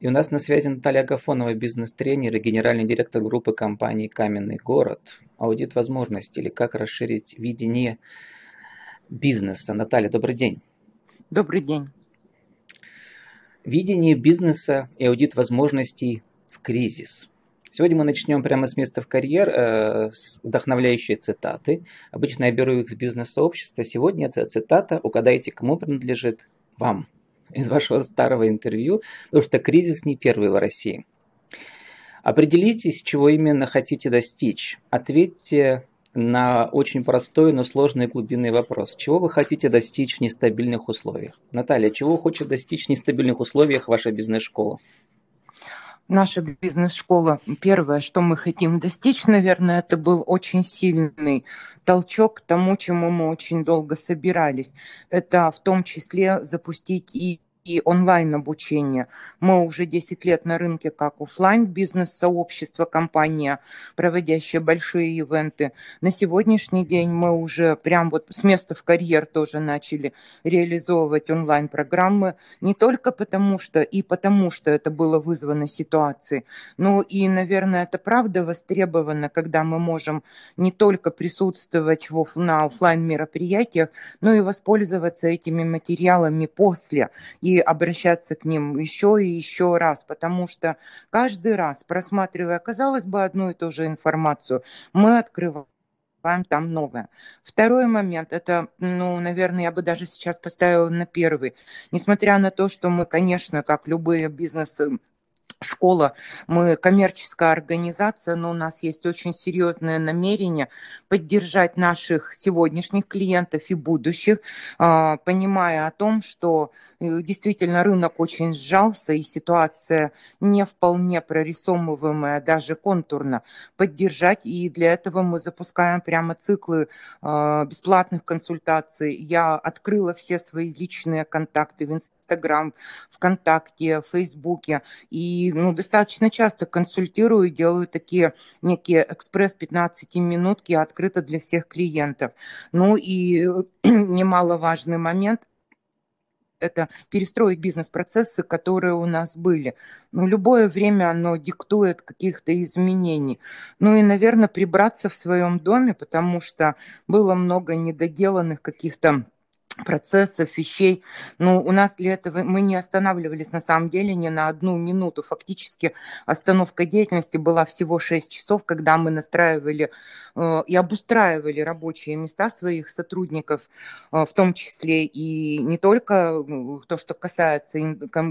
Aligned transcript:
И 0.00 0.08
у 0.08 0.10
нас 0.10 0.30
на 0.30 0.38
связи 0.38 0.66
Наталья 0.66 1.00
Агафонова, 1.00 1.52
бизнес-тренер 1.52 2.34
и 2.34 2.40
генеральный 2.40 2.86
директор 2.86 3.22
группы 3.22 3.52
компании 3.52 4.08
«Каменный 4.08 4.56
город». 4.56 5.20
Аудит 5.36 5.74
возможностей 5.74 6.40
или 6.40 6.48
как 6.48 6.74
расширить 6.74 7.38
видение 7.38 7.98
бизнеса. 9.10 9.74
Наталья, 9.74 10.08
добрый 10.08 10.34
день. 10.34 10.62
Добрый 11.28 11.60
день. 11.60 11.90
Видение 13.62 14.14
бизнеса 14.14 14.88
и 14.96 15.04
аудит 15.04 15.34
возможностей 15.34 16.22
в 16.48 16.60
кризис. 16.62 17.28
Сегодня 17.70 17.98
мы 17.98 18.04
начнем 18.04 18.42
прямо 18.42 18.64
с 18.64 18.78
места 18.78 19.02
в 19.02 19.06
карьер, 19.06 19.50
э, 19.50 20.10
с 20.12 20.40
вдохновляющей 20.42 21.16
цитаты. 21.16 21.84
Обычно 22.10 22.44
я 22.44 22.52
беру 22.52 22.72
их 22.80 22.88
с 22.88 22.94
бизнес-сообщества. 22.94 23.84
Сегодня 23.84 24.28
эта 24.28 24.46
цитата, 24.46 24.98
угадайте, 25.02 25.52
кому 25.52 25.76
принадлежит 25.76 26.48
вам 26.78 27.06
из 27.52 27.68
вашего 27.68 28.02
старого 28.02 28.48
интервью, 28.48 29.02
потому 29.30 29.42
что 29.42 29.58
кризис 29.58 30.04
не 30.04 30.16
первый 30.16 30.50
в 30.50 30.58
России. 30.58 31.06
Определитесь, 32.22 33.02
чего 33.02 33.28
именно 33.28 33.66
хотите 33.66 34.10
достичь. 34.10 34.78
Ответьте 34.90 35.86
на 36.14 36.66
очень 36.66 37.04
простой, 37.04 37.52
но 37.52 37.64
сложный 37.64 38.08
глубинный 38.08 38.50
вопрос. 38.50 38.96
Чего 38.96 39.18
вы 39.18 39.30
хотите 39.30 39.68
достичь 39.68 40.18
в 40.18 40.20
нестабильных 40.20 40.88
условиях? 40.88 41.38
Наталья, 41.52 41.90
чего 41.90 42.16
хочет 42.16 42.48
достичь 42.48 42.86
в 42.86 42.88
нестабильных 42.90 43.40
условиях 43.40 43.88
ваша 43.88 44.10
бизнес-школа? 44.10 44.78
Наша 46.08 46.42
бизнес-школа, 46.42 47.40
первое, 47.60 48.00
что 48.00 48.20
мы 48.20 48.36
хотим 48.36 48.80
достичь, 48.80 49.26
наверное, 49.26 49.78
это 49.78 49.96
был 49.96 50.24
очень 50.26 50.64
сильный 50.64 51.44
толчок 51.84 52.38
к 52.38 52.40
тому, 52.40 52.76
чему 52.76 53.12
мы 53.12 53.28
очень 53.28 53.64
долго 53.64 53.94
собирались. 53.94 54.74
Это 55.08 55.52
в 55.52 55.60
том 55.60 55.84
числе 55.84 56.44
запустить 56.44 57.14
и 57.14 57.40
и 57.64 57.82
онлайн-обучение. 57.84 59.06
Мы 59.38 59.64
уже 59.64 59.86
10 59.86 60.24
лет 60.24 60.44
на 60.44 60.58
рынке 60.58 60.90
как 60.90 61.14
офлайн 61.20 61.66
бизнес-сообщество, 61.66 62.84
компания, 62.84 63.60
проводящая 63.96 64.60
большие 64.60 65.10
ивенты. 65.16 65.72
На 66.00 66.10
сегодняшний 66.10 66.84
день 66.84 67.10
мы 67.10 67.32
уже 67.32 67.76
прям 67.76 68.10
вот 68.10 68.26
с 68.30 68.44
места 68.44 68.74
в 68.74 68.82
карьер 68.82 69.26
тоже 69.26 69.60
начали 69.60 70.12
реализовывать 70.44 71.30
онлайн-программы. 71.30 72.34
Не 72.60 72.74
только 72.74 73.12
потому 73.12 73.58
что, 73.58 73.82
и 73.82 74.02
потому 74.02 74.50
что 74.50 74.70
это 74.70 74.90
было 74.90 75.18
вызвано 75.18 75.68
ситуацией, 75.68 76.44
но 76.76 77.02
и, 77.02 77.28
наверное, 77.28 77.84
это 77.84 77.98
правда 77.98 78.44
востребовано, 78.44 79.28
когда 79.28 79.64
мы 79.64 79.78
можем 79.78 80.22
не 80.56 80.72
только 80.72 81.10
присутствовать 81.10 82.10
в, 82.10 82.26
на 82.34 82.64
офлайн 82.64 83.02
мероприятиях, 83.02 83.88
но 84.20 84.32
и 84.32 84.40
воспользоваться 84.40 85.28
этими 85.28 85.64
материалами 85.64 86.46
после. 86.46 87.10
И 87.40 87.49
и 87.50 87.58
обращаться 87.58 88.34
к 88.36 88.44
ним 88.44 88.76
еще 88.76 89.18
и 89.20 89.26
еще 89.26 89.76
раз, 89.76 90.04
потому 90.04 90.48
что 90.48 90.76
каждый 91.10 91.56
раз, 91.56 91.84
просматривая, 91.84 92.58
казалось 92.58 93.04
бы, 93.04 93.24
одну 93.24 93.50
и 93.50 93.54
ту 93.54 93.72
же 93.72 93.86
информацию, 93.86 94.62
мы 94.92 95.18
открываем 95.18 95.66
там 96.48 96.72
новое. 96.72 97.08
Второй 97.42 97.86
момент, 97.86 98.32
это, 98.32 98.68
ну, 98.78 99.18
наверное, 99.20 99.64
я 99.64 99.72
бы 99.72 99.82
даже 99.82 100.06
сейчас 100.06 100.36
поставила 100.36 100.88
на 100.88 101.06
первый. 101.06 101.54
Несмотря 101.90 102.38
на 102.38 102.50
то, 102.50 102.68
что 102.68 102.90
мы, 102.90 103.06
конечно, 103.06 103.62
как 103.62 103.88
любые 103.88 104.28
бизнесы, 104.28 104.98
школа, 105.62 106.14
мы 106.46 106.76
коммерческая 106.76 107.52
организация, 107.52 108.34
но 108.34 108.50
у 108.50 108.54
нас 108.54 108.82
есть 108.82 109.04
очень 109.06 109.34
серьезное 109.34 109.98
намерение 109.98 110.68
поддержать 111.08 111.76
наших 111.76 112.32
сегодняшних 112.34 113.06
клиентов 113.06 113.62
и 113.68 113.74
будущих, 113.74 114.38
а, 114.78 115.18
понимая 115.18 115.86
о 115.86 115.90
том, 115.90 116.22
что 116.22 116.72
действительно 117.00 117.82
рынок 117.82 118.20
очень 118.20 118.54
сжался, 118.54 119.14
и 119.14 119.22
ситуация 119.22 120.12
не 120.40 120.64
вполне 120.66 121.20
прорисовываемая, 121.20 122.40
даже 122.42 122.74
контурно, 122.74 123.42
поддержать. 123.76 124.40
И 124.44 124.68
для 124.68 124.92
этого 124.92 125.22
мы 125.22 125.38
запускаем 125.38 126.02
прямо 126.02 126.34
циклы 126.34 126.88
э, 127.22 127.64
бесплатных 127.66 128.24
консультаций. 128.24 129.14
Я 129.14 129.54
открыла 129.54 130.12
все 130.12 130.38
свои 130.38 130.72
личные 130.72 131.24
контакты 131.24 131.86
в 131.86 131.92
Инстаграм, 131.92 132.74
ВКонтакте, 133.10 134.02
Фейсбуке. 134.12 134.82
И 135.08 135.52
ну, 135.54 135.72
достаточно 135.72 136.30
часто 136.30 136.66
консультирую, 136.66 137.50
делаю 137.50 137.86
такие 137.88 138.34
некие 138.60 139.06
экспресс 139.08 139.56
15-минутки, 139.58 140.74
открыто 140.74 141.22
для 141.22 141.40
всех 141.40 141.66
клиентов. 141.66 142.32
Ну 142.72 142.96
и 142.96 143.46
немаловажный 143.84 144.98
момент 144.98 145.40
это 146.60 146.88
перестроить 147.08 147.58
бизнес-процессы, 147.58 148.42
которые 148.42 148.94
у 148.94 149.06
нас 149.06 149.36
были. 149.36 149.74
Ну, 150.12 150.26
любое 150.26 150.68
время 150.68 151.10
оно 151.10 151.36
диктует 151.36 152.02
каких-то 152.02 152.62
изменений. 152.62 153.40
Ну 153.78 153.96
и, 153.96 154.02
наверное, 154.02 154.48
прибраться 154.48 155.08
в 155.08 155.16
своем 155.16 155.58
доме, 155.58 155.94
потому 155.94 156.40
что 156.40 156.76
было 157.08 157.34
много 157.34 157.76
недоделанных 157.76 158.62
каких-то 158.62 159.24
процессов, 159.84 160.56
вещей. 160.56 161.02
Но 161.38 161.60
у 161.62 161.72
нас 161.72 161.94
для 161.96 162.14
этого 162.14 162.42
мы 162.42 162.60
не 162.60 162.76
останавливались 162.76 163.52
на 163.52 163.60
самом 163.60 163.90
деле 163.90 164.14
ни 164.14 164.28
на 164.28 164.48
одну 164.48 164.76
минуту. 164.76 165.22
Фактически 165.22 165.92
остановка 166.26 166.86
деятельности 166.86 167.36
была 167.36 167.64
всего 167.64 167.98
6 167.98 168.30
часов, 168.30 168.64
когда 168.64 168.96
мы 168.96 169.10
настраивали 169.10 169.90
э, 170.34 170.62
и 170.66 170.76
обустраивали 170.76 171.60
рабочие 171.60 172.16
места 172.16 172.50
своих 172.50 172.88
сотрудников, 172.88 173.62
э, 174.12 174.24
в 174.24 174.32
том 174.32 174.54
числе 174.54 175.04
и 175.04 175.58
не 175.58 175.78
только 175.78 176.42
ну, 176.46 176.80
то, 176.86 176.98
что 176.98 177.14
касается 177.14 177.78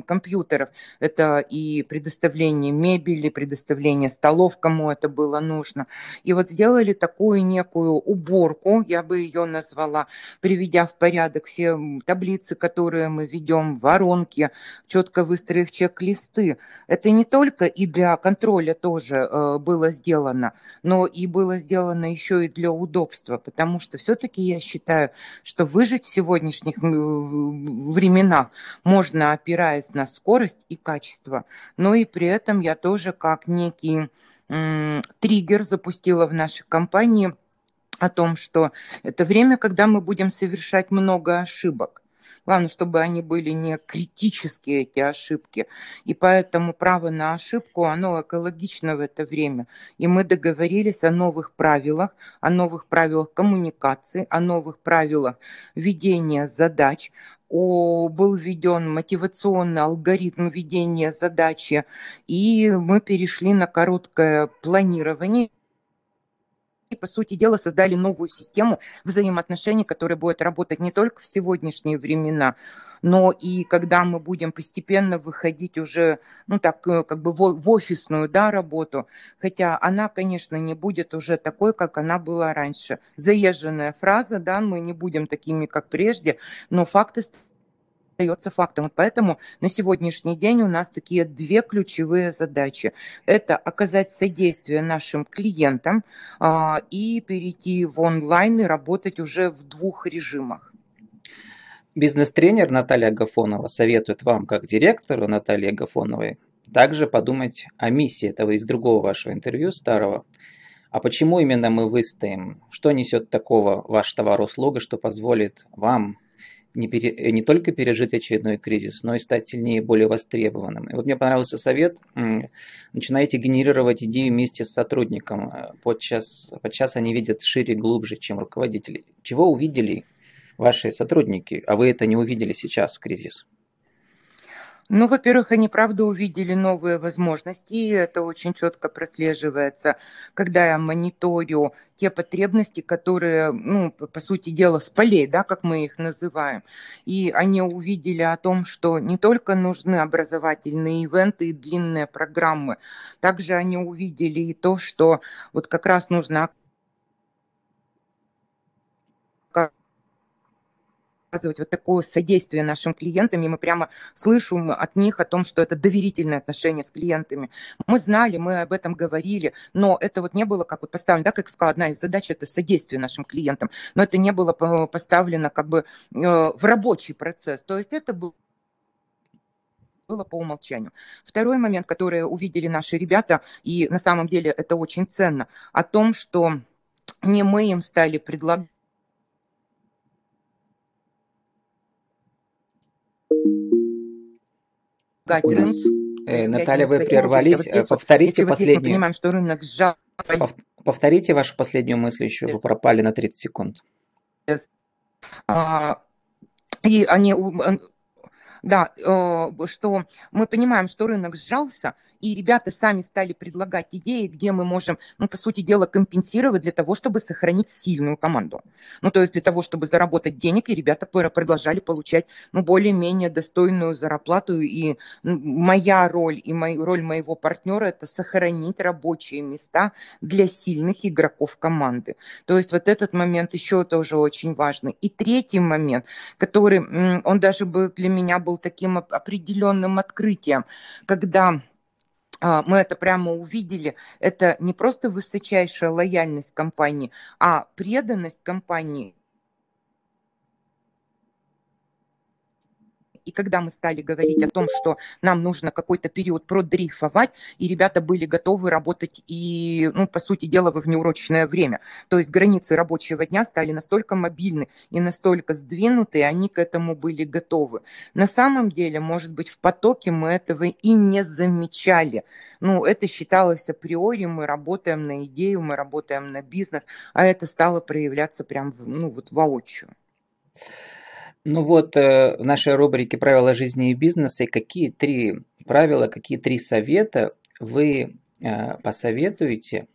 компьютеров, 0.06 0.70
это 1.00 1.40
и 1.40 1.84
предоставление 1.84 2.72
мебели, 2.72 3.30
предоставление 3.30 4.10
столов, 4.10 4.60
кому 4.60 4.92
это 4.92 5.10
было 5.10 5.40
нужно. 5.40 5.88
И 6.24 6.34
вот 6.34 6.50
сделали 6.50 6.94
такую 6.94 7.44
некую 7.44 7.94
уборку, 7.94 8.84
я 8.88 9.04
бы 9.04 9.20
ее 9.20 9.46
назвала, 9.46 10.08
приведя 10.42 10.86
в 10.86 10.96
порядок 10.96 11.39
порядок, 11.40 11.46
все 11.46 11.78
таблицы, 12.06 12.56
которые 12.56 13.10
мы 13.10 13.26
ведем, 13.26 13.78
воронки, 13.78 14.50
четко 14.88 15.24
выстроив 15.24 15.72
чек-листы. 15.72 16.58
Это 16.88 17.12
не 17.12 17.26
только 17.26 17.66
и 17.66 17.86
для 17.86 18.16
контроля 18.18 18.74
тоже 18.74 19.16
э, 19.18 19.58
было 19.60 19.92
сделано, 19.92 20.54
но 20.84 21.06
и 21.06 21.28
было 21.28 21.58
сделано 21.58 22.12
еще 22.12 22.46
и 22.46 22.50
для 22.50 22.72
удобства, 22.72 23.38
потому 23.38 23.80
что 23.80 23.98
все-таки 23.98 24.42
я 24.42 24.60
считаю, 24.60 25.10
что 25.44 25.66
выжить 25.66 26.06
в 26.06 26.14
сегодняшних 26.14 26.78
временах 26.78 28.50
можно, 28.84 29.32
опираясь 29.32 29.94
на 29.94 30.06
скорость 30.06 30.60
и 30.70 30.76
качество, 30.76 31.44
но 31.78 31.96
и 31.96 32.06
при 32.06 32.28
этом 32.28 32.62
я 32.62 32.76
тоже 32.76 33.12
как 33.12 33.48
некий 33.48 34.10
триггер 35.20 35.64
запустила 35.64 36.26
в 36.26 36.34
нашей 36.34 36.66
компании– 36.68 37.34
о 38.00 38.10
том, 38.10 38.36
что 38.36 38.72
это 39.04 39.26
время, 39.26 39.58
когда 39.58 39.88
мы 39.88 40.02
будем 40.02 40.30
совершать 40.32 40.92
много 40.92 41.40
ошибок. 41.40 42.02
Главное, 42.46 42.70
чтобы 42.70 43.00
они 43.02 43.22
были 43.22 43.52
не 43.52 43.78
критические, 43.78 44.82
эти 44.82 45.00
ошибки. 45.00 45.68
И 46.06 46.16
поэтому 46.16 46.74
право 46.74 47.12
на 47.12 47.34
ошибку, 47.34 47.86
оно 47.86 48.22
экологично 48.22 48.96
в 48.96 49.02
это 49.02 49.26
время. 49.26 49.68
И 50.00 50.08
мы 50.08 50.24
договорились 50.24 51.04
о 51.04 51.12
новых 51.12 51.52
правилах, 51.52 52.16
о 52.42 52.50
новых 52.50 52.88
правилах 52.88 53.34
коммуникации, 53.34 54.26
о 54.32 54.40
новых 54.40 54.80
правилах 54.80 55.38
ведения 55.76 56.48
задач, 56.48 57.12
о, 57.50 58.10
был 58.10 58.36
введен 58.36 58.90
мотивационный 58.92 59.82
алгоритм 59.82 60.50
ведения 60.50 61.12
задачи, 61.12 61.86
и 62.28 62.70
мы 62.72 63.02
перешли 63.02 63.54
на 63.54 63.68
короткое 63.68 64.48
планирование 64.48 65.50
и, 66.90 66.96
по 66.96 67.06
сути 67.06 67.36
дела, 67.36 67.58
создали 67.58 67.94
новую 67.94 68.30
систему 68.30 68.80
взаимоотношений, 69.04 69.84
которая 69.84 70.18
будет 70.18 70.42
работать 70.42 70.80
не 70.80 70.92
только 70.92 71.22
в 71.22 71.26
сегодняшние 71.28 72.00
времена, 72.00 72.56
но 73.04 73.32
и 73.32 73.64
когда 73.64 74.04
мы 74.04 74.20
будем 74.20 74.52
постепенно 74.52 75.20
выходить 75.20 75.78
уже, 75.78 76.18
ну 76.48 76.58
так, 76.58 76.86
э, 76.88 77.04
как 77.04 77.22
бы 77.22 77.32
в, 77.32 77.70
офисную, 77.70 78.28
да, 78.28 78.50
работу, 78.50 79.08
хотя 79.38 79.78
она, 79.80 80.10
конечно, 80.10 80.56
не 80.56 80.74
будет 80.74 81.14
уже 81.14 81.38
такой, 81.38 81.74
как 81.74 82.00
она 82.00 82.18
была 82.18 82.56
раньше. 82.56 82.98
Заезженная 83.16 83.96
фраза, 84.00 84.40
да, 84.40 84.60
мы 84.60 84.80
не 84.80 84.94
будем 84.94 85.28
такими, 85.28 85.68
как 85.68 85.90
прежде, 85.90 86.38
но 86.72 86.88
факты 86.88 87.22
остается 88.20 88.52
фактом. 88.52 88.86
Вот 88.86 88.94
поэтому 88.96 89.40
на 89.62 89.70
сегодняшний 89.70 90.36
день 90.36 90.62
у 90.62 90.68
нас 90.68 90.90
такие 90.90 91.24
две 91.24 91.62
ключевые 91.62 92.34
задачи. 92.34 92.92
Это 93.26 93.56
оказать 93.56 94.14
содействие 94.14 94.82
нашим 94.82 95.24
клиентам 95.24 96.04
а, 96.40 96.82
и 96.92 97.22
перейти 97.22 97.86
в 97.86 98.00
онлайн 98.02 98.60
и 98.60 98.64
работать 98.64 99.20
уже 99.20 99.50
в 99.50 99.66
двух 99.66 100.06
режимах. 100.06 100.74
Бизнес-тренер 101.96 102.72
Наталья 102.72 103.08
Агафонова 103.08 103.68
советует 103.68 104.24
вам, 104.24 104.46
как 104.46 104.68
директору 104.68 105.28
Натальи 105.28 105.70
Агафоновой, 105.70 106.38
также 106.74 107.08
подумать 107.08 107.68
о 107.78 107.90
миссии 107.90 108.28
этого 108.30 108.52
из 108.52 108.66
другого 108.66 109.02
вашего 109.02 109.32
интервью 109.32 109.72
старого. 109.72 110.26
А 110.92 111.00
почему 111.00 111.40
именно 111.40 111.70
мы 111.70 111.90
выстоим? 111.90 112.62
Что 112.70 112.92
несет 112.92 113.30
такого 113.30 113.86
ваш 113.88 114.14
товар-услуга, 114.14 114.82
что 114.82 114.98
позволит 114.98 115.66
вам 115.72 116.18
не, 116.80 116.88
пере, 116.88 117.32
не 117.32 117.44
только 117.44 117.72
пережить 117.72 118.14
очередной 118.14 118.58
кризис, 118.58 119.04
но 119.04 119.16
и 119.16 119.20
стать 119.20 119.48
сильнее 119.48 119.78
и 119.78 119.82
более 119.86 120.08
востребованным. 120.08 120.90
И 120.90 120.96
вот 120.96 121.06
мне 121.06 121.16
понравился 121.16 121.58
совет, 121.58 121.98
начинайте 122.94 123.38
генерировать 123.38 124.04
идеи 124.04 124.30
вместе 124.30 124.66
с 124.66 124.72
сотрудником. 124.72 125.52
Подчас, 125.84 126.52
подчас 126.62 126.96
они 126.96 127.14
видят 127.14 127.44
шире, 127.44 127.76
глубже, 127.76 128.16
чем 128.16 128.40
руководители. 128.40 129.06
Чего 129.22 129.52
увидели 129.52 130.06
ваши 130.58 130.92
сотрудники, 130.92 131.64
а 131.68 131.76
вы 131.76 131.90
это 131.90 132.06
не 132.08 132.16
увидели 132.16 132.54
сейчас 132.54 132.96
в 132.96 133.00
кризис? 133.00 133.46
Ну, 134.92 135.08
во-первых, 135.08 135.52
они, 135.52 135.70
правда, 135.70 136.04
увидели 136.04 136.56
новые 136.56 136.98
возможности, 136.98 137.74
и 137.74 137.90
это 137.90 138.24
очень 138.24 138.56
четко 138.56 138.90
прослеживается, 138.90 139.98
когда 140.34 140.66
я 140.66 140.80
мониторю 140.80 141.74
те 141.96 142.10
потребности, 142.10 142.82
которые, 142.82 143.52
ну, 143.52 143.92
по 143.92 144.20
сути 144.20 144.50
дела, 144.50 144.80
с 144.80 144.90
полей, 144.90 145.28
да, 145.28 145.44
как 145.44 145.64
мы 145.64 145.86
их 145.86 146.00
называем. 146.00 146.64
И 147.06 147.30
они 147.36 147.62
увидели 147.62 148.24
о 148.24 148.36
том, 148.36 148.66
что 148.66 148.98
не 148.98 149.20
только 149.20 149.54
нужны 149.54 149.98
образовательные 149.98 151.04
ивенты 151.04 151.50
и 151.50 151.54
длинные 151.54 152.08
программы, 152.08 152.78
также 153.20 153.54
они 153.54 153.78
увидели 153.78 154.40
и 154.40 154.54
то, 154.56 154.80
что 154.80 155.22
вот 155.54 155.68
как 155.68 155.86
раз 155.86 156.10
нужно 156.10 156.50
оказывать 161.30 161.60
вот 161.60 161.70
такое 161.70 162.04
содействие 162.04 162.64
нашим 162.64 162.94
клиентам, 162.94 163.44
и 163.44 163.48
мы 163.48 163.58
прямо 163.58 163.90
слышим 164.14 164.72
от 164.72 164.96
них 164.96 165.20
о 165.20 165.26
том, 165.26 165.46
что 165.46 165.62
это 165.62 165.76
доверительное 165.76 166.40
отношение 166.40 166.84
с 166.84 166.92
клиентами. 166.92 167.50
Мы 167.88 168.00
знали, 168.00 168.38
мы 168.38 168.62
об 168.62 168.74
этом 168.74 168.94
говорили, 168.94 169.54
но 169.74 169.98
это 170.00 170.22
вот 170.22 170.34
не 170.34 170.46
было 170.46 170.64
как 170.64 170.82
вот 170.82 170.92
поставлено, 170.92 171.26
да, 171.26 171.32
как 171.32 171.50
сказала, 171.50 171.72
одна 171.72 171.90
из 171.90 172.00
задач– 172.00 172.30
это 172.30 172.46
содействие 172.46 173.00
нашим 173.00 173.24
клиентам, 173.24 173.70
но 173.96 174.04
это 174.04 174.18
не 174.18 174.32
было 174.32 174.54
поставлено 174.54 175.50
как 175.50 175.68
бы 175.70 175.80
э, 175.80 175.84
в 176.14 176.64
рабочий 176.64 177.14
процесс. 177.14 177.62
То 177.64 177.78
есть 177.78 177.94
это 177.94 178.14
был 178.14 178.36
было 180.08 180.24
по 180.24 180.38
умолчанию. 180.38 180.92
Второй 181.24 181.60
момент, 181.60 181.86
который 181.86 182.24
увидели 182.24 182.68
наши 182.68 182.98
ребята, 182.98 183.42
и 183.64 183.88
на 183.90 184.00
самом 184.00 184.28
деле 184.28 184.50
это 184.50 184.76
очень 184.76 185.06
ценно, 185.06 185.48
о 185.72 185.84
том, 185.84 186.16
что 186.16 186.62
не 187.22 187.44
мы 187.44 187.70
им 187.70 187.84
стали 187.84 188.18
предлагать 188.18 188.70
рынку. 195.28 196.00
Э, 196.28 196.48
Наталья, 196.48 196.88
вы 196.88 197.00
прервались. 197.00 197.66
Вот 197.74 197.88
Повторите 197.90 198.42
если 198.42 198.50
последнюю. 198.50 198.82
Мы 198.82 198.90
понимаем, 198.90 199.14
что 199.14 199.32
рынок 199.32 199.64
сжал. 199.64 199.96
Повторите 200.84 201.34
вашу 201.34 201.56
последнюю 201.56 201.98
мысль 201.98 202.26
еще. 202.26 202.48
Вы 202.48 202.60
пропали 202.60 203.02
на 203.02 203.12
30 203.12 203.38
секунд. 203.38 203.78
А, 205.48 206.02
и 206.84 207.04
они, 207.04 207.36
да, 208.64 208.92
э, 208.98 209.66
что 209.66 210.06
мы 210.32 210.48
понимаем, 210.48 210.88
что 210.88 211.08
рынок 211.08 211.36
сжался, 211.36 211.96
и 212.22 212.36
ребята 212.36 212.72
сами 212.72 213.02
стали 213.02 213.34
предлагать 213.34 213.88
идеи, 213.92 214.28
где 214.28 214.52
мы 214.52 214.66
можем, 214.66 214.98
ну, 215.18 215.28
по 215.28 215.38
сути 215.38 215.62
дела, 215.62 215.86
компенсировать 215.86 216.62
для 216.62 216.72
того, 216.72 216.96
чтобы 216.96 217.20
сохранить 217.20 217.70
сильную 217.70 218.18
команду. 218.18 218.62
Ну, 219.02 219.12
то 219.12 219.22
есть 219.22 219.34
для 219.34 219.42
того, 219.42 219.62
чтобы 219.62 219.88
заработать 219.88 220.38
денег, 220.38 220.70
и 220.70 220.76
ребята 220.76 221.06
продолжали 221.06 221.80
получать, 221.80 222.26
ну, 222.52 222.62
более-менее 222.64 223.30
достойную 223.30 223.94
зарплату. 223.96 224.60
И 224.60 224.98
моя 225.24 226.08
роль 226.10 226.42
и 226.44 226.54
мой, 226.54 226.78
роль 226.78 227.02
моего 227.02 227.36
партнера– 227.36 227.86
это 227.86 228.08
сохранить 228.08 228.80
рабочие 228.80 229.42
места 229.42 229.94
для 230.22 230.48
сильных 230.48 231.06
игроков 231.06 231.58
команды. 231.58 232.16
То 232.46 232.58
есть 232.58 232.72
вот 232.72 232.88
этот 232.88 233.14
момент 233.14 233.54
еще 233.54 233.84
тоже 233.84 234.18
очень 234.18 234.54
важный. 234.54 234.98
И 235.02 235.10
третий 235.10 235.60
момент, 235.60 236.06
который, 236.38 237.22
он 237.22 237.40
даже 237.40 237.66
был 237.66 237.90
для 237.90 238.10
меня 238.10 238.40
был 238.40 238.58
таким 238.58 238.98
определенным 238.98 240.00
открытием, 240.00 240.66
когда 241.06 241.62
мы 242.42 242.78
это 242.78 242.96
прямо 242.96 243.34
увидели, 243.34 243.96
это 244.20 244.56
не 244.60 244.74
просто 244.74 245.10
высочайшая 245.10 245.90
лояльность 245.90 246.54
компании, 246.54 247.12
а 247.40 247.68
преданность 247.76 248.42
компании 248.44 249.16
И 253.30 253.32
когда 253.32 253.62
мы 253.62 253.70
стали 253.70 254.02
говорить 254.02 254.42
о 254.42 254.50
том, 254.50 254.68
что 254.80 254.98
нам 255.22 255.44
нужно 255.44 255.70
какой-то 255.70 256.10
период 256.10 256.48
продрейфовать, 256.48 257.30
и 257.60 257.68
ребята 257.68 258.02
были 258.02 258.26
готовы 258.26 258.72
работать 258.72 259.22
и, 259.28 259.92
ну, 259.94 260.08
по 260.08 260.20
сути 260.20 260.48
дела, 260.48 260.72
во 260.72 260.82
внеурочное 260.82 261.46
время. 261.46 261.80
То 262.08 262.18
есть 262.18 262.32
границы 262.32 262.76
рабочего 262.76 263.28
дня 263.28 263.46
стали 263.46 263.72
настолько 263.72 264.16
мобильны 264.16 264.68
и 264.90 265.00
настолько 265.00 265.54
сдвинуты, 265.54 266.24
они 266.24 266.50
к 266.50 266.58
этому 266.58 266.96
были 266.96 267.24
готовы. 267.24 267.82
На 268.16 268.26
самом 268.26 268.72
деле, 268.72 269.00
может 269.00 269.32
быть, 269.32 269.50
в 269.50 269.60
потоке 269.60 270.10
мы 270.10 270.30
этого 270.30 270.64
и 270.64 270.92
не 270.92 271.24
замечали. 271.24 272.24
Ну, 272.60 272.84
это 272.84 273.08
считалось 273.08 273.70
априори, 273.70 274.26
мы 274.26 274.48
работаем 274.48 275.06
на 275.06 275.24
идею, 275.26 275.62
мы 275.62 275.76
работаем 275.76 276.32
на 276.32 276.42
бизнес, 276.42 276.88
а 277.14 277.28
это 277.28 277.46
стало 277.46 277.80
проявляться 277.80 278.44
прям, 278.44 278.74
ну, 278.80 279.12
вот 279.12 279.32
воочию. 279.32 279.90
Ну 281.46 281.64
вот, 281.64 281.96
э, 281.96 282.36
в 282.38 282.44
нашей 282.44 282.76
рубрике 282.76 283.18
«Правила 283.18 283.54
жизни 283.54 283.92
и 283.92 283.96
бизнеса» 283.96 284.46
какие 284.46 284.90
три 284.92 285.40
правила, 285.66 286.08
какие 286.08 286.38
три 286.38 286.60
совета 286.60 287.34
вы 287.60 288.18
э, 288.44 288.78
посоветуете 288.84 289.88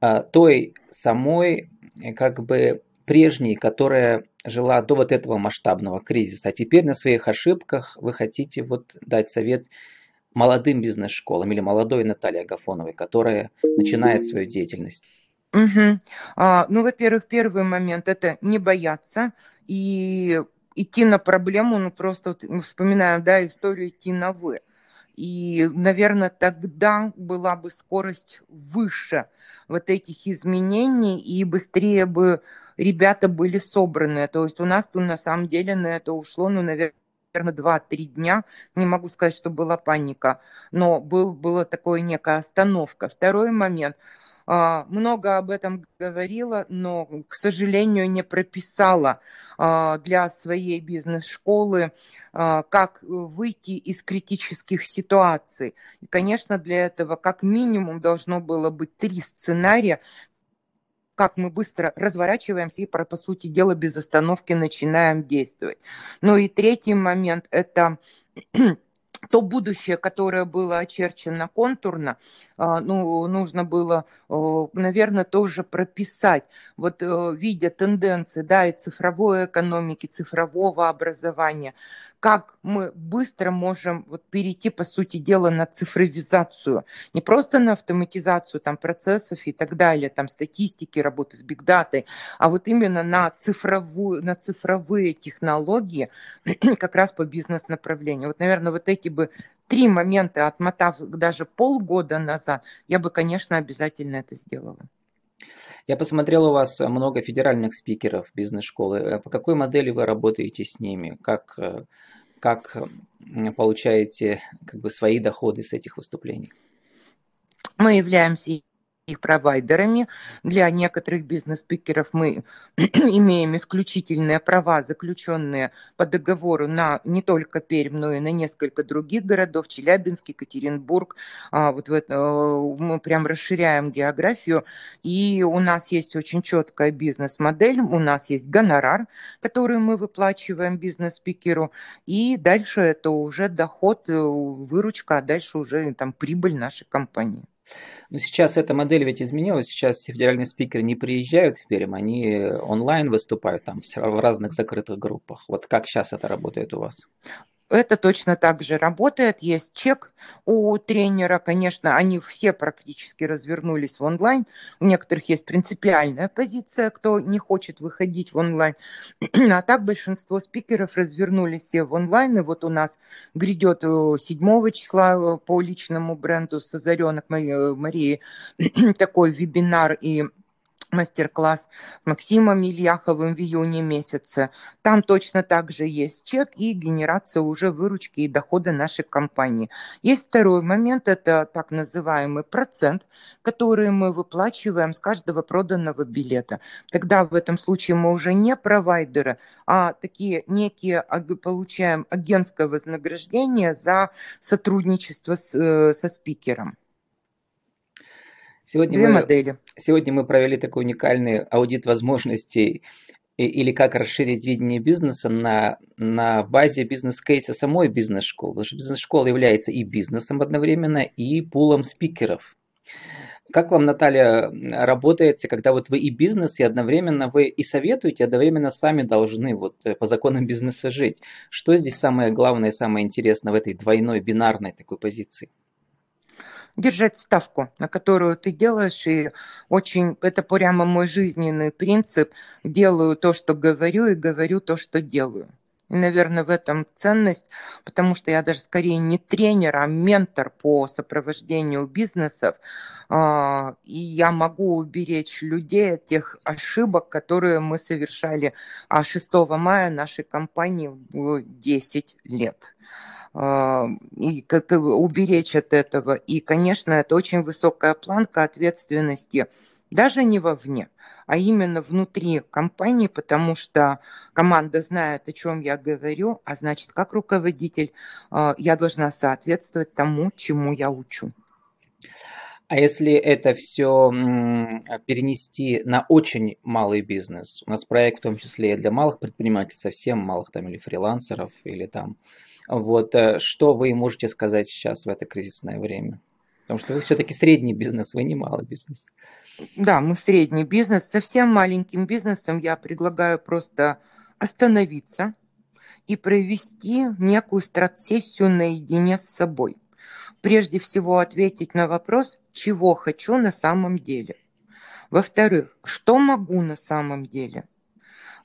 э, 0.00 0.20
той 0.32 0.74
самой, 0.90 1.70
как 2.14 2.44
бы, 2.44 2.82
прежней, 3.06 3.54
которая 3.54 4.24
жила 4.44 4.82
до 4.82 4.96
вот 4.96 5.12
этого 5.12 5.38
масштабного 5.38 6.02
кризиса, 6.02 6.50
а 6.50 6.52
теперь 6.52 6.84
на 6.84 6.94
своих 6.94 7.28
ошибках 7.28 7.96
вы 8.00 8.12
хотите 8.12 8.62
вот 8.62 8.96
дать 9.00 9.30
совет 9.30 9.66
молодым 10.34 10.80
бизнес-школам 10.80 11.52
или 11.52 11.60
молодой 11.60 12.04
Наталье 12.04 12.42
Агафоновой, 12.42 12.92
которая 12.92 13.50
начинает 13.62 14.26
свою 14.26 14.46
деятельность? 14.46 15.04
Угу. 15.52 16.00
А, 16.36 16.66
ну, 16.68 16.82
во-первых, 16.82 17.28
первый 17.28 17.62
момент– 17.62 18.08
это 18.08 18.38
не 18.42 18.58
бояться– 18.58 19.32
и 19.66 20.42
идти 20.74 21.04
на 21.04 21.18
проблему, 21.18 21.78
ну 21.78 21.90
просто 21.90 22.30
вот 22.30 22.42
мы 22.44 22.62
вспоминаем, 22.62 23.22
да, 23.22 23.46
историю 23.46 23.88
идти 23.88 24.12
на 24.12 24.32
«вы». 24.32 24.60
И, 25.16 25.70
наверное, 25.72 26.28
тогда 26.28 27.12
была 27.14 27.54
бы 27.54 27.70
скорость 27.70 28.40
выше 28.48 29.26
вот 29.68 29.88
этих 29.88 30.26
изменений, 30.26 31.20
и 31.20 31.44
быстрее 31.44 32.06
бы 32.06 32.42
ребята 32.76 33.28
были 33.28 33.58
собраны. 33.58 34.26
То 34.26 34.42
есть 34.42 34.60
у 34.60 34.64
нас 34.64 34.88
тут 34.88 35.02
на 35.02 35.16
самом 35.16 35.48
деле 35.48 35.76
на 35.76 35.96
это 35.96 36.12
ушло, 36.12 36.48
ну, 36.48 36.62
наверное, 36.62 36.94
наверное, 37.32 37.54
2-3 37.54 38.04
дня. 38.06 38.44
Не 38.74 38.86
могу 38.86 39.08
сказать, 39.08 39.34
что 39.34 39.50
была 39.50 39.76
паника, 39.76 40.40
но 40.72 41.00
был, 41.00 41.32
была 41.32 41.64
такая 41.64 42.00
некая 42.00 42.38
остановка. 42.38 43.08
Второй 43.08 43.52
момент– 43.52 43.96
много 44.46 45.38
об 45.38 45.50
этом 45.50 45.86
говорила, 45.98 46.66
но, 46.68 47.06
к 47.28 47.34
сожалению, 47.34 48.10
не 48.10 48.22
прописала 48.22 49.20
а, 49.56 49.98
для 49.98 50.28
своей 50.28 50.80
бизнес-школы, 50.80 51.92
а, 52.32 52.62
как 52.62 52.98
выйти 53.02 53.72
из 53.72 54.02
критических 54.02 54.84
ситуаций. 54.84 55.74
И, 56.00 56.06
конечно, 56.06 56.58
для 56.58 56.86
этого 56.86 57.16
как 57.16 57.42
минимум 57.42 58.00
должно 58.00 58.40
было 58.40 58.70
быть 58.70 58.96
три 58.96 59.20
сценария, 59.20 60.00
как 61.14 61.36
мы 61.36 61.50
быстро 61.50 61.92
разворачиваемся 61.94 62.82
и, 62.82 62.86
по 62.86 63.16
сути 63.16 63.46
дела, 63.46 63.74
без 63.74 63.96
остановки 63.96 64.52
начинаем 64.52 65.24
действовать. 65.24 65.78
Ну 66.20 66.36
и 66.36 66.48
третий 66.48 66.94
момент– 66.94 67.46
это 67.50 67.98
то 69.30 69.40
будущее, 69.40 69.96
которое 69.96 70.44
было 70.44 70.78
очерчено 70.78 71.48
контурно, 71.48 72.18
а, 72.56 72.80
ну, 72.80 73.26
нужно 73.26 73.64
было, 73.64 74.04
наверное, 74.28 75.24
тоже 75.24 75.62
прописать, 75.62 76.44
вот 76.76 77.02
э, 77.02 77.34
видя 77.34 77.70
тенденции, 77.70 78.42
да, 78.42 78.66
и 78.66 78.72
цифровой 78.72 79.46
экономики, 79.46 80.06
цифрового 80.06 80.88
образования, 80.88 81.74
как 82.24 82.56
мы 82.62 82.90
быстро 82.94 83.50
можем 83.50 84.06
вот 84.08 84.24
перейти, 84.30 84.70
по 84.70 84.82
сути 84.84 85.18
дела, 85.18 85.50
на 85.50 85.66
цифровизацию. 85.66 86.86
Не 87.12 87.20
просто 87.20 87.58
на 87.58 87.72
автоматизацию 87.72 88.62
там, 88.62 88.78
процессов 88.78 89.40
и 89.44 89.52
так 89.52 89.76
далее, 89.76 90.08
там, 90.08 90.28
статистики, 90.28 91.00
работы 91.00 91.36
с 91.36 91.42
бигдатой, 91.42 92.06
а 92.38 92.48
вот 92.48 92.66
именно 92.66 93.02
на, 93.02 93.28
цифровую, 93.28 94.24
на 94.24 94.36
цифровые 94.36 95.12
технологии 95.12 96.08
как 96.78 96.94
раз 96.94 97.12
по 97.12 97.26
бизнес-направлению. 97.26 98.28
Вот, 98.28 98.38
наверное, 98.38 98.72
вот 98.72 98.88
эти 98.88 99.10
бы 99.10 99.28
три 99.68 99.86
момента, 99.86 100.46
отмотав 100.46 101.00
даже 101.00 101.44
полгода 101.44 102.18
назад, 102.18 102.62
я 102.88 102.98
бы, 102.98 103.10
конечно, 103.10 103.58
обязательно 103.58 104.16
это 104.16 104.34
сделала. 104.34 104.78
Я 105.86 105.98
посмотрел 105.98 106.46
у 106.46 106.52
вас 106.52 106.80
много 106.80 107.20
федеральных 107.20 107.74
спикеров 107.74 108.30
бизнес-школы. 108.34 109.20
По 109.22 109.28
какой 109.28 109.54
модели 109.54 109.90
вы 109.90 110.06
работаете 110.06 110.64
с 110.64 110.80
ними? 110.80 111.18
Как 111.20 111.52
э, 111.58 111.84
как 112.44 112.76
получаете 113.56 114.42
как 114.66 114.78
бы, 114.80 114.90
свои 114.90 115.18
доходы 115.18 115.62
с 115.62 115.72
этих 115.72 115.96
выступлений? 115.96 116.52
Мы 117.78 117.96
являемся 117.96 118.60
провайдерами. 119.12 120.08
Для 120.42 120.70
некоторых 120.70 121.26
бизнес-спикеров 121.26 122.08
мы 122.12 122.44
имеем 122.76 123.54
исключительные 123.56 124.40
права, 124.40 124.82
заключенные 124.82 125.72
по 125.96 126.06
договору 126.06 126.66
на 126.66 127.00
не 127.04 127.20
только 127.20 127.60
Пермь, 127.60 127.98
но 127.98 128.12
и 128.12 128.20
на 128.20 128.32
несколько 128.32 128.82
других 128.82 129.24
городов, 129.26 129.68
Челябинск, 129.68 130.28
Екатеринбург. 130.28 131.16
А, 131.50 131.72
вот 131.72 131.88
в 131.88 131.92
это, 131.92 132.14
э, 132.14 132.76
мы 132.78 132.98
прям 132.98 133.26
расширяем 133.26 133.90
географию. 133.92 134.64
И 135.02 135.42
у 135.42 135.58
нас 135.58 135.88
есть 135.92 136.16
очень 136.16 136.40
четкая 136.40 136.90
бизнес-модель, 136.90 137.80
у 137.80 137.98
нас 137.98 138.30
есть 138.30 138.46
гонорар, 138.46 139.06
который 139.40 139.78
мы 139.78 139.96
выплачиваем 139.96 140.78
бизнес-спикеру, 140.78 141.72
и 142.06 142.36
дальше 142.38 142.80
это 142.80 143.10
уже 143.10 143.48
доход, 143.48 144.08
э, 144.08 144.18
выручка, 144.18 145.18
а 145.18 145.22
дальше 145.22 145.58
уже 145.58 145.92
там 145.94 146.12
прибыль 146.12 146.56
нашей 146.56 146.86
компании. 146.88 147.44
Но 148.10 148.18
сейчас 148.18 148.56
эта 148.56 148.74
модель 148.74 149.04
ведь 149.04 149.22
изменилась. 149.22 149.66
Сейчас 149.66 149.98
все 149.98 150.12
федеральные 150.12 150.46
спикеры 150.46 150.82
не 150.82 150.94
приезжают 150.94 151.58
в 151.58 151.66
Пермь, 151.66 151.94
они 151.94 152.44
онлайн 152.44 153.10
выступают 153.10 153.64
там 153.64 153.80
в 153.80 154.20
разных 154.20 154.52
закрытых 154.52 154.98
группах. 154.98 155.44
Вот 155.48 155.66
как 155.66 155.86
сейчас 155.86 156.12
это 156.12 156.28
работает 156.28 156.74
у 156.74 156.80
вас? 156.80 157.00
Это 157.74 157.96
точно 157.96 158.36
так 158.36 158.62
же 158.62 158.78
работает. 158.78 159.38
Есть 159.40 159.72
чек 159.74 160.12
у 160.44 160.78
тренера. 160.78 161.38
Конечно, 161.38 161.96
они 161.96 162.20
все 162.20 162.52
практически 162.52 163.24
развернулись 163.24 163.98
в 163.98 164.04
онлайн. 164.04 164.46
У 164.78 164.84
некоторых 164.84 165.28
есть 165.28 165.44
принципиальная 165.44 166.28
позиция, 166.28 166.90
кто 166.90 167.18
не 167.18 167.38
хочет 167.38 167.80
выходить 167.80 168.32
в 168.32 168.38
онлайн. 168.38 168.74
А 169.54 169.62
так 169.62 169.84
большинство 169.84 170.38
спикеров 170.40 170.96
развернулись 170.96 171.64
все 171.64 171.82
в 171.82 171.92
онлайн. 171.94 172.38
И 172.38 172.42
вот 172.42 172.62
у 172.64 172.68
нас 172.68 173.00
грядет 173.34 173.82
7 173.82 174.18
э, 174.68 174.70
числа 174.70 175.14
э, 175.14 175.38
по 175.38 175.60
личному 175.60 176.14
бренду 176.14 176.60
с 176.60 176.72
Озаренок 176.74 177.24
э, 177.30 177.74
Марии 177.74 178.20
такой 178.98 179.32
вебинар 179.32 179.98
и 180.00 180.24
мастер-класс 180.94 181.64
с 181.64 182.06
Максимом 182.06 182.62
Ильяховым 182.62 183.34
в 183.34 183.38
июне 183.38 183.82
месяце. 183.82 184.50
Там 184.82 185.02
точно 185.02 185.42
так 185.42 185.70
же 185.70 185.86
есть 185.86 186.24
чек 186.24 186.50
и 186.56 186.72
генерация 186.72 187.42
уже 187.42 187.70
выручки 187.70 188.20
и 188.20 188.28
дохода 188.28 188.72
нашей 188.72 189.04
компании. 189.04 189.70
Есть 190.02 190.28
второй 190.28 190.62
момент, 190.62 191.08
это 191.08 191.48
так 191.52 191.70
называемый 191.70 192.44
процент, 192.44 193.06
который 193.42 193.90
мы 193.90 194.12
выплачиваем 194.12 194.92
с 194.92 194.98
каждого 194.98 195.42
проданного 195.42 196.04
билета. 196.04 196.60
Тогда 196.90 197.24
в 197.24 197.34
этом 197.34 197.58
случае 197.58 197.96
мы 197.96 198.12
уже 198.12 198.34
не 198.34 198.56
провайдеры, 198.56 199.38
а 199.66 199.92
такие 199.92 200.44
некие 200.46 201.04
получаем 201.42 202.06
агентское 202.10 202.68
вознаграждение 202.68 203.74
за 203.74 204.10
сотрудничество 204.40 205.34
с, 205.36 205.54
э, 205.54 205.92
со 205.92 206.08
спикером. 206.08 206.76
Сегодня 208.64 208.98
Две 208.98 209.08
мы, 209.08 209.14
модели. 209.14 209.58
Сегодня 209.76 210.12
мы 210.12 210.24
провели 210.24 210.56
такой 210.56 210.84
уникальный 210.84 211.40
аудит 211.40 211.84
возможностей 211.84 212.82
или 213.36 213.72
как 213.72 213.94
расширить 213.94 214.46
видение 214.46 214.80
бизнеса 214.80 215.28
на, 215.28 215.78
на 215.98 216.42
базе 216.44 216.84
бизнес-кейса 216.84 217.52
самой 217.52 217.88
бизнес-школы. 217.88 218.54
Потому 218.54 218.64
что 218.64 218.76
бизнес-школа 218.76 219.26
является 219.26 219.70
и 219.70 219.82
бизнесом 219.84 220.40
одновременно, 220.40 220.98
и 220.98 221.42
пулом 221.42 221.84
спикеров. 221.84 222.56
Как 223.52 223.70
вам, 223.70 223.84
Наталья, 223.84 224.50
работаете, 224.72 225.46
когда 225.46 225.72
вот 225.72 225.90
вы 225.90 225.98
и 225.98 226.10
бизнес, 226.10 226.58
и 226.58 226.64
одновременно 226.64 227.28
вы 227.28 227.44
и 227.44 227.62
советуете, 227.62 228.24
одновременно 228.24 228.70
сами 228.70 229.02
должны 229.02 229.54
вот 229.54 229.76
э, 229.84 229.94
по 229.94 230.06
законам 230.06 230.46
бизнеса 230.46 230.90
жить? 230.90 231.18
Что 231.50 231.76
здесь 231.76 231.96
самое 231.96 232.32
главное, 232.32 232.70
самое 232.70 233.04
интересное 233.04 233.52
в 233.52 233.56
этой 233.56 233.74
двойной 233.74 234.20
бинарной 234.20 234.72
такой 234.72 234.98
позиции? 234.98 235.50
Держать 236.76 237.16
ставку, 237.16 237.72
на 237.78 237.88
которую 237.88 238.36
ты 238.36 238.50
делаешь, 238.50 239.06
и 239.06 239.30
очень, 239.68 240.16
это 240.20 240.42
прямо 240.42 240.84
мой 240.84 241.06
жизненный 241.06 241.70
принцип, 241.70 242.32
делаю 242.64 243.16
то, 243.16 243.32
что 243.32 243.54
говорю, 243.54 244.06
и 244.06 244.14
говорю 244.14 244.60
то, 244.60 244.76
что 244.76 245.00
делаю. 245.00 245.48
И, 245.90 245.96
наверное, 245.96 246.44
в 246.44 246.50
этом 246.50 246.86
ценность, 246.94 247.44
потому 247.84 248.14
что 248.14 248.30
я 248.30 248.42
даже 248.42 248.60
скорее 248.60 248.96
не 248.96 249.18
тренер, 249.18 249.76
а 249.76 249.86
ментор 249.86 250.50
по 250.50 250.86
сопровождению 250.86 251.86
бизнесов. 251.86 252.56
А, 253.10 253.76
и 253.84 253.98
я 253.98 254.32
могу 254.32 254.76
уберечь 254.76 255.42
людей 255.42 255.94
от 255.94 256.06
тех 256.06 256.38
ошибок, 256.42 257.10
которые 257.10 257.60
мы 257.60 257.78
совершали 257.78 258.54
а 258.88 259.04
6 259.04 259.30
мая 259.50 259.90
нашей 259.90 260.24
компании 260.24 260.90
10 261.12 262.16
лет 262.24 262.74
и 263.36 264.42
как 264.46 264.70
уберечь 264.70 265.56
от 265.56 265.72
этого. 265.72 266.14
И, 266.14 266.40
конечно, 266.40 266.92
это 266.92 267.16
очень 267.16 267.42
высокая 267.42 267.94
планка 267.94 268.44
ответственности, 268.44 269.46
даже 269.90 270.22
не 270.24 270.38
вовне, 270.38 270.88
а 271.26 271.36
именно 271.36 271.80
внутри 271.82 272.42
компании, 272.50 273.08
потому 273.08 273.54
что 273.54 273.98
команда 274.32 274.80
знает, 274.80 275.28
о 275.28 275.32
чем 275.32 275.60
я 275.60 275.76
говорю, 275.76 276.40
а 276.44 276.54
значит, 276.54 276.92
как 276.92 277.12
руководитель, 277.12 277.92
а, 278.30 278.54
я 278.58 278.76
должна 278.76 279.10
соответствовать 279.10 279.94
тому, 279.94 280.30
чему 280.36 280.72
я 280.72 280.90
учу. 280.90 281.32
А 282.66 282.78
если 282.78 283.12
это 283.12 283.54
все 283.54 284.10
перенести 285.06 285.82
на 285.84 286.06
очень 286.08 286.56
малый 286.62 287.02
бизнес, 287.02 287.62
у 287.66 287.70
нас 287.70 287.84
проект 287.84 288.18
в 288.18 288.22
том 288.22 288.36
числе 288.36 288.76
для 288.76 288.90
малых 288.90 289.18
предпринимателей, 289.18 289.78
совсем 289.78 290.18
малых 290.18 290.50
там 290.50 290.68
или 290.68 290.78
фрилансеров, 290.78 291.52
или 291.64 291.86
там 291.86 292.16
вот, 292.68 293.14
э, 293.14 293.38
что 293.38 293.74
вы 293.74 293.94
можете 293.94 294.28
сказать 294.28 294.68
сейчас 294.68 295.04
в 295.04 295.08
это 295.08 295.26
кризисное 295.26 295.78
время? 295.78 296.20
Потому 296.62 296.78
что 296.78 296.94
вы 296.94 297.00
все-таки 297.00 297.34
средний 297.34 297.74
бизнес, 297.74 298.14
вы 298.14 298.24
не 298.24 298.34
малый 298.34 298.64
бизнес. 298.64 299.06
Да, 299.76 300.00
мы 300.00 300.14
средний 300.14 300.64
бизнес. 300.64 301.08
Совсем 301.08 301.48
маленьким 301.48 302.06
бизнесом 302.06 302.58
я 302.58 302.76
предлагаю 302.76 303.38
просто 303.38 303.98
остановиться 304.38 305.34
и 306.06 306.16
провести 306.16 307.06
некую 307.18 307.60
стратсессию 307.60 308.48
наедине 308.48 309.18
с 309.18 309.24
собой. 309.24 309.76
Прежде 310.40 310.78
всего 310.78 311.18
ответить 311.18 311.74
на 311.74 311.86
вопрос, 311.86 312.38
чего 312.52 312.94
хочу 312.94 313.36
на 313.36 313.52
самом 313.52 313.98
деле. 313.98 314.36
Во-вторых, 315.10 315.76
что 315.84 316.18
могу 316.18 316.60
на 316.62 316.76
самом 316.76 317.26
деле? 317.26 317.64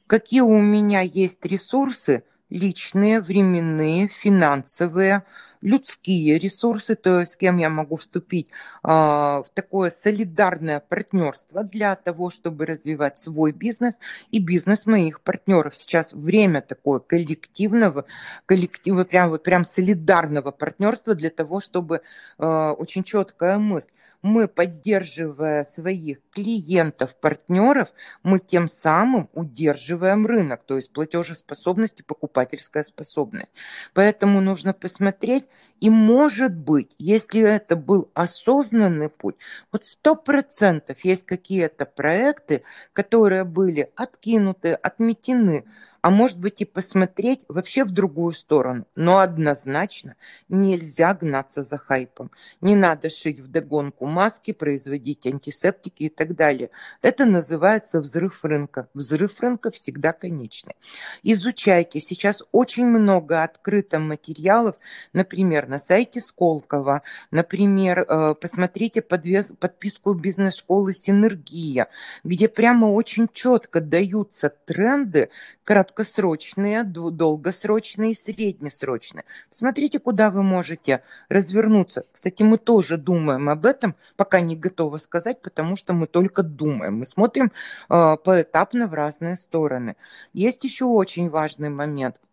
Какие 0.08 0.42
у 0.42 0.62
меня 0.62 1.02
есть 1.02 1.44
ресурсы 1.46 2.24
личные, 2.50 3.22
временные, 3.22 4.08
финансовые, 4.08 5.24
людские 5.62 6.40
ресурсы, 6.40 6.96
то 6.96 7.20
есть 7.20 7.34
с 7.34 7.38
кем 7.38 7.58
я 7.58 7.70
могу 7.70 7.98
вступить 7.98 8.48
э, 8.84 8.88
в 8.88 9.46
такое 9.54 9.92
солидарное 9.92 10.80
партнерство 10.80 11.64
для 11.64 11.96
того, 11.96 12.30
чтобы 12.30 12.66
развивать 12.66 13.20
свой 13.20 13.52
бизнес 13.52 13.96
и 14.32 14.40
бизнес 14.40 14.86
моих 14.86 15.22
партнеров. 15.22 15.76
Сейчас 15.76 16.14
время 16.14 16.62
такое 16.62 17.00
коллективного, 17.00 18.06
коллектива, 18.46 19.04
прям, 19.04 19.30
вот, 19.32 19.44
прям 19.44 19.66
солидарного 19.66 20.52
партнерства 20.52 21.14
для 21.14 21.30
того, 21.30 21.60
чтобы 21.60 22.02
э, 22.38 22.46
очень 22.46 23.04
четкая 23.04 23.58
мысль 23.58 23.90
мы, 24.22 24.48
поддерживая 24.48 25.64
своих 25.64 26.20
клиентов, 26.32 27.16
партнеров, 27.16 27.90
мы 28.24 28.40
тем 28.40 28.68
самым 28.68 29.30
удерживаем 29.34 30.26
рынок, 30.26 30.64
то 30.66 30.76
есть 30.76 30.92
платежеспособность 30.92 32.02
и 32.02 32.04
покупательская 32.04 32.84
способность. 32.84 33.54
Поэтому 33.94 34.42
нужно 34.42 34.74
посмотреть, 34.74 35.46
и 35.80 35.90
может 35.90 36.56
быть, 36.56 36.94
если 36.98 37.42
это 37.42 37.78
был 37.78 38.12
осознанный 38.14 39.10
путь, 39.10 39.36
вот 39.72 39.86
сто 39.86 40.16
процентов 40.16 40.98
есть 41.06 41.26
какие-то 41.26 41.86
проекты, 41.86 42.64
которые 42.92 43.46
были 43.46 43.92
откинуты, 43.96 44.74
отметены, 44.74 45.66
а 46.02 46.10
может 46.10 46.40
быть 46.40 46.62
и 46.62 46.66
посмотреть 46.66 47.42
вообще 47.48 47.84
в 47.84 47.92
другую 47.92 48.34
сторону. 48.34 48.86
Но 48.96 49.20
однозначно 49.20 50.16
нельзя 50.48 51.14
гнаться 51.14 51.64
за 51.64 51.78
хайпом. 51.78 52.32
Не 52.62 52.76
надо 52.76 53.10
шить 53.10 53.40
в 53.40 53.48
догонку 53.48 54.06
маски, 54.06 54.54
производить 54.54 55.26
антисептики 55.28 56.04
и 56.04 56.10
так 56.10 56.36
далее. 56.36 56.70
Это 57.02 57.26
называется 57.26 58.02
взрыв 58.02 58.44
рынка. 58.44 58.88
Взрыв 58.94 59.40
рынка 59.42 59.72
всегда 59.72 60.14
конечный. 60.14 60.76
Изучайте. 61.24 62.00
Сейчас 62.00 62.44
очень 62.52 62.86
много 62.86 63.44
открыто 63.44 64.00
материалов, 64.00 64.76
например, 65.14 65.68
на 65.68 65.78
сайте 65.78 66.22
Сколково, 66.22 67.02
например, 67.32 68.00
э, 68.00 68.36
посмотрите 68.36 69.02
подписку 69.02 70.14
бизнес-школы 70.14 70.94
«Синергия», 70.94 71.88
где 72.24 72.48
прямо 72.48 72.88
очень 72.88 73.28
четко 73.32 73.82
даются 73.82 74.50
тренды, 74.50 75.30
краткосрочные, 75.70 76.84
долгосрочные 76.84 78.14
и 78.14 78.16
среднесрочные. 78.16 79.24
Посмотрите, 79.52 80.00
куда 80.00 80.32
вы 80.32 80.42
можете 80.42 81.04
развернуться. 81.30 82.08
Кстати, 82.12 82.42
мы 82.42 82.58
тоже 82.58 82.98
думаем 82.98 83.50
об 83.50 83.68
этом, 83.68 83.96
пока 84.16 84.40
не 84.42 84.56
готовы 84.56 84.98
сказать, 84.98 85.44
потому 85.44 85.76
что 85.76 85.94
мы 85.94 86.08
только 86.08 86.42
думаем. 86.42 86.98
Мы 86.98 87.06
смотрим 87.06 87.52
э, 87.88 88.18
поэтапно 88.24 88.88
в 88.88 88.96
разные 88.96 89.36
стороны. 89.36 89.96
Есть 90.34 90.64
еще 90.64 90.86
очень 90.86 91.30
важный 91.30 91.70
момент– 91.70 92.16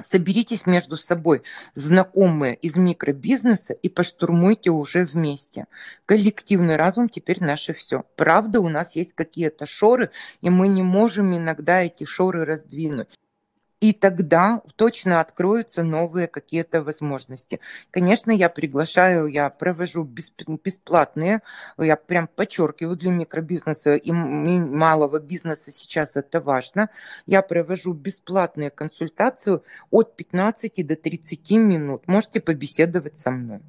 соберитесь 0.00 0.66
между 0.66 0.96
собой, 0.96 1.42
знакомые 1.74 2.54
из 2.54 2.76
микробизнеса, 2.76 3.74
и 3.74 3.88
поштурмуйте 3.88 4.70
уже 4.70 5.04
вместе. 5.04 5.66
Коллективный 6.06 6.76
разум 6.76 7.08
теперь 7.08 7.42
наше 7.42 7.74
все. 7.74 8.04
Правда, 8.16 8.60
у 8.60 8.68
нас 8.68 8.96
есть 8.96 9.14
какие-то 9.14 9.66
шоры, 9.66 10.10
и 10.40 10.50
мы 10.50 10.68
не 10.68 10.82
можем 10.82 11.36
иногда 11.36 11.82
эти 11.82 12.04
шоры 12.04 12.44
раздвинуть. 12.44 13.08
И 13.80 13.92
тогда 13.92 14.62
точно 14.76 15.20
откроются 15.20 15.82
новые 15.82 16.28
какие-то 16.28 16.82
возможности. 16.82 17.60
Конечно, 17.90 18.30
я 18.30 18.48
приглашаю, 18.48 19.26
я 19.26 19.50
провожу 19.50 20.02
бесплатные, 20.04 21.42
я 21.76 21.96
прям 21.96 22.26
подчеркиваю, 22.26 22.96
для 22.96 23.10
микробизнеса 23.10 23.96
и 23.96 24.12
малого 24.12 25.20
бизнеса 25.20 25.70
сейчас 25.70 26.16
это 26.16 26.40
важно. 26.40 26.88
Я 27.26 27.42
провожу 27.42 27.92
бесплатные 27.92 28.70
консультации 28.70 29.60
от 29.90 30.16
15 30.16 30.86
до 30.86 30.96
30 30.96 31.50
минут. 31.50 32.08
Можете 32.08 32.40
побеседовать 32.40 33.18
со 33.18 33.30
мной. 33.30 33.60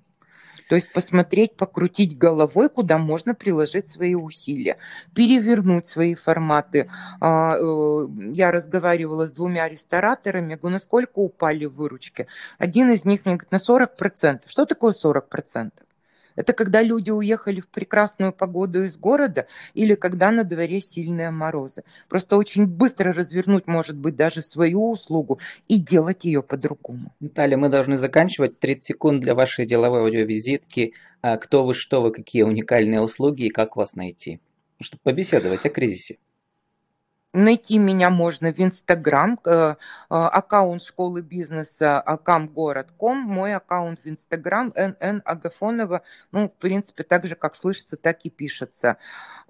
То 0.67 0.75
есть 0.75 0.91
посмотреть, 0.91 1.55
покрутить 1.55 2.17
головой, 2.17 2.69
куда 2.69 2.97
можно 2.97 3.33
приложить 3.33 3.87
свои 3.87 4.15
усилия, 4.15 4.77
перевернуть 5.15 5.85
свои 5.85 6.15
форматы. 6.15 6.89
А, 7.21 7.55
э, 7.57 8.07
я 8.33 8.51
разговаривала 8.51 9.25
с 9.25 9.31
двумя 9.31 9.67
рестораторами, 9.69 10.55
говорю, 10.55 10.73
насколько 10.73 11.19
упали 11.19 11.65
выручки. 11.65 12.27
Один 12.57 12.91
из 12.91 13.05
них 13.05 13.25
мне 13.25 13.35
говорит, 13.35 13.51
на 13.51 13.59
40%. 13.59 14.41
Что 14.47 14.65
такое 14.65 14.93
40%? 14.93 15.71
Это 16.37 16.53
когда 16.53 16.81
люди 16.81 17.11
уехали 17.11 17.59
в 17.59 17.67
прекрасную 17.67 18.31
погоду 18.31 18.85
из 18.85 18.95
города 18.95 19.47
или 19.73 19.95
когда 19.95 20.31
на 20.31 20.45
дворе 20.45 20.79
сильные 20.79 21.31
морозы. 21.31 21.83
Просто 22.07 22.37
очень 22.37 22.65
быстро 22.65 23.11
развернуть, 23.11 23.67
может 23.67 23.97
быть, 23.97 24.15
даже 24.15 24.41
свою 24.41 24.91
услугу 24.91 25.39
и 25.67 25.77
делать 25.77 26.23
ее 26.23 26.41
по-другому. 26.41 27.13
Наталья, 27.19 27.57
мы 27.57 27.67
должны 27.67 27.97
заканчивать. 27.97 28.59
30 28.59 28.85
секунд 28.85 29.21
для 29.21 29.35
вашей 29.35 29.65
деловой 29.65 30.01
аудиовизитки. 30.01 30.93
А 31.21 31.37
кто 31.37 31.65
вы, 31.65 31.73
что 31.73 32.01
вы, 32.01 32.11
какие 32.11 32.43
уникальные 32.43 33.01
услуги 33.01 33.47
и 33.47 33.49
как 33.49 33.75
вас 33.75 33.95
найти? 33.95 34.39
Чтобы 34.79 35.01
побеседовать 35.03 35.65
о 35.65 35.69
кризисе. 35.69 36.17
Найти 37.37 37.77
меня 37.77 38.09
можно 38.09 38.51
в 38.51 38.59
Инстаграм, 38.59 39.39
э, 39.45 39.51
э, 39.51 39.75
аккаунт 40.09 40.81
школы 40.81 41.21
бизнеса 41.21 42.01
акамгород.ком, 42.01 43.19
мой 43.19 43.53
аккаунт 43.53 43.99
в 44.03 44.09
Инстаграм 44.09 44.73
НН 44.75 45.21
Агафонова, 45.23 46.01
ну, 46.31 46.49
в 46.49 46.53
принципе, 46.53 47.03
так 47.03 47.27
же, 47.27 47.35
как 47.35 47.55
слышится, 47.55 47.95
так 47.95 48.21
и 48.23 48.31
пишется. 48.31 48.97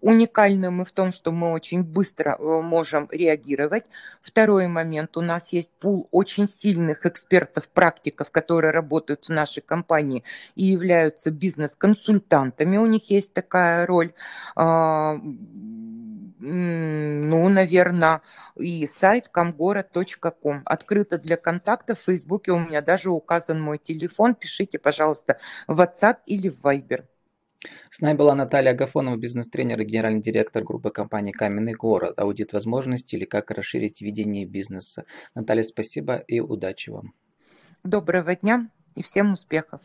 Уникальны 0.01 0.69
мы 0.69 0.83
в 0.83 0.91
том, 0.91 1.13
что 1.13 1.31
мы 1.31 1.53
очень 1.53 1.81
быстро 1.81 2.35
э, 2.37 2.61
можем 2.61 3.07
реагировать. 3.09 3.85
Второй 4.21 4.67
момент, 4.67 5.15
у 5.15 5.21
нас 5.21 5.53
есть 5.53 5.71
пул 5.79 6.09
очень 6.11 6.49
сильных 6.49 7.05
экспертов, 7.05 7.69
практиков, 7.69 8.31
которые 8.31 8.71
работают 8.71 9.25
в 9.25 9.29
нашей 9.29 9.61
компании 9.61 10.25
и 10.55 10.65
являются 10.65 11.31
бизнес-консультантами, 11.31 12.75
у 12.75 12.85
них 12.85 13.09
есть 13.09 13.31
такая 13.31 13.85
роль 13.85 14.13
а, 14.57 15.19
ну, 16.39 17.49
наверное, 17.49 18.21
и 18.55 18.85
сайт 18.85 19.29
комгород.ком. 19.29 20.61
Открыто 20.65 21.17
для 21.17 21.37
контактов. 21.37 21.99
В 21.99 22.03
Фейсбуке 22.05 22.51
у 22.51 22.59
меня 22.59 22.81
даже 22.81 23.09
указан 23.09 23.59
мой 23.59 23.77
телефон. 23.77 24.35
Пишите, 24.35 24.77
пожалуйста, 24.77 25.39
в 25.67 25.79
WhatsApp 25.81 26.17
или 26.25 26.49
в 26.49 26.61
Viber. 26.61 27.05
С 27.89 28.01
нами 28.01 28.15
была 28.15 28.35
Наталья 28.35 28.71
Агафонова, 28.71 29.17
бизнес-тренер 29.17 29.81
и 29.81 29.85
генеральный 29.85 30.21
директор 30.21 30.63
группы 30.63 30.91
компании 30.91 31.31
«Каменный 31.31 31.73
город». 31.73 32.19
Аудит 32.19 32.53
возможностей 32.53 33.17
или 33.17 33.25
как 33.25 33.49
расширить 33.49 34.01
видение 34.01 34.45
бизнеса. 34.45 35.05
Наталья, 35.33 35.63
спасибо 35.63 36.17
и 36.17 36.39
удачи 36.39 36.91
вам. 36.91 37.13
Доброго 37.83 38.35
дня 38.35 38.69
и 38.95 39.01
всем 39.01 39.33
успехов. 39.33 39.81